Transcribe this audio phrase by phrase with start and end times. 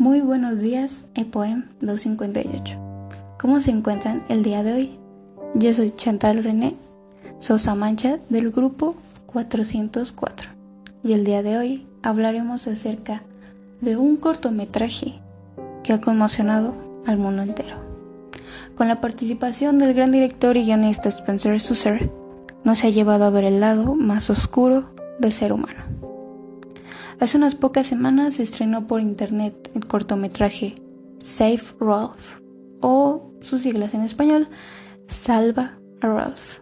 [0.00, 2.78] Muy buenos días, EPOEM 258.
[3.38, 4.98] ¿Cómo se encuentran el día de hoy?
[5.54, 6.74] Yo soy Chantal René
[7.36, 8.94] Sosa Mancha del grupo
[9.26, 10.52] 404
[11.04, 13.24] y el día de hoy hablaremos acerca
[13.82, 15.20] de un cortometraje
[15.84, 16.72] que ha conmocionado
[17.04, 17.76] al mundo entero.
[18.76, 22.10] Con la participación del gran director y guionista Spencer Susser,
[22.64, 25.99] nos ha llevado a ver el lado más oscuro del ser humano.
[27.20, 30.74] Hace unas pocas semanas se estrenó por internet el cortometraje
[31.18, 32.40] Save Ralph
[32.80, 34.48] o sus siglas en español
[35.06, 36.60] Salva a Ralph,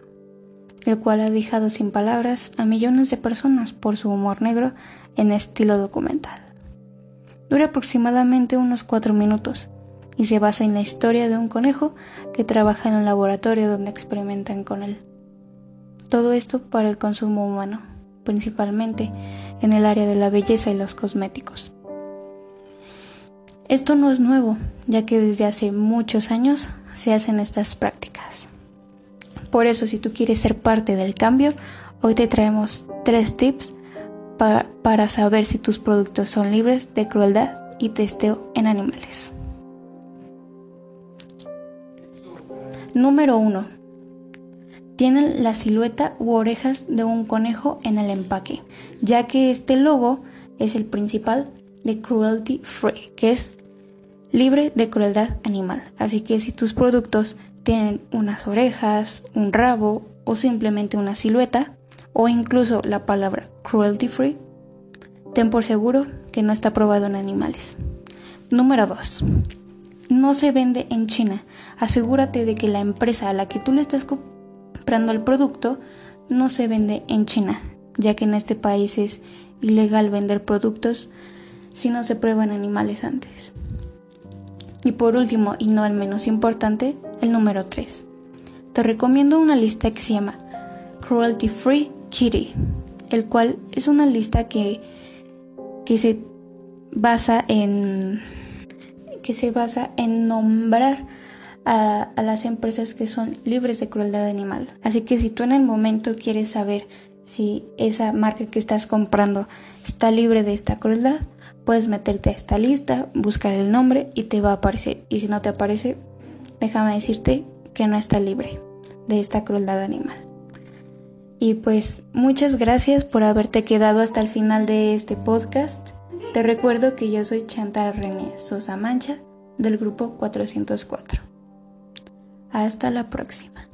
[0.85, 4.73] el cual ha dejado sin palabras a millones de personas por su humor negro
[5.15, 6.41] en estilo documental.
[7.49, 9.69] Dura aproximadamente unos cuatro minutos
[10.17, 11.95] y se basa en la historia de un conejo
[12.33, 14.97] que trabaja en un laboratorio donde experimentan con él.
[16.09, 17.81] Todo esto para el consumo humano,
[18.23, 19.11] principalmente
[19.61, 21.73] en el área de la belleza y los cosméticos.
[23.67, 24.57] Esto no es nuevo,
[24.87, 28.47] ya que desde hace muchos años se hacen estas prácticas.
[29.51, 31.53] Por eso, si tú quieres ser parte del cambio,
[32.01, 33.75] hoy te traemos tres tips
[34.39, 39.33] para, saber si tus productos son libres de crueldad y testeo en animales.
[42.93, 43.78] Número 1.
[44.99, 48.63] Tienen la silueta u orejas de un conejo en el empaque,
[48.99, 50.19] ya que este logo
[50.57, 51.49] es el principal
[51.85, 53.51] de Cruelty Free, que es
[54.33, 55.81] libre de crueldad animal.
[55.97, 61.77] Así que si tus productos tienen unas orejas, un rabo o simplemente una silueta,
[62.11, 64.37] o incluso la palabra cruelty free,
[65.33, 67.77] ten por seguro que no está probado en animales.
[68.49, 69.23] Número 2.
[70.09, 71.45] No se vende en China.
[71.77, 74.03] Asegúrate de que la empresa a la que tú le estás
[74.73, 75.79] comprando el producto
[76.29, 77.59] no se vende en China,
[77.97, 79.21] ya que en este país es
[79.61, 81.09] ilegal vender productos
[81.73, 83.51] si no se prueban animales antes.
[84.83, 88.05] Y por último, y no el menos importante, el número 3.
[88.73, 90.37] Te recomiendo una lista que se llama
[91.07, 92.53] Cruelty Free Kitty,
[93.09, 94.81] el cual es una lista que,
[95.85, 96.19] que se
[96.91, 98.21] basa en
[99.21, 101.05] que se basa en nombrar
[101.65, 104.67] a, las empresas que son libres de crueldad animal.
[104.83, 106.87] Así que si tú en el momento quieres saber
[107.25, 109.47] si esa marca que estás comprando
[109.85, 111.19] está libre de esta crueldad,
[111.65, 115.03] puedes meterte a esta lista, buscar el nombre y te va a aparecer.
[115.09, 115.97] Y si no te aparece,
[116.59, 118.59] déjame decirte que no está libre
[119.07, 120.17] de esta crueldad animal.
[121.39, 125.91] Y pues muchas gracias por haberte quedado hasta el final de este podcast.
[126.33, 129.17] Te recuerdo que yo soy Chantal René Sosa Mancha
[129.57, 131.28] del grupo 404.
[132.51, 133.68] Hasta la próxima.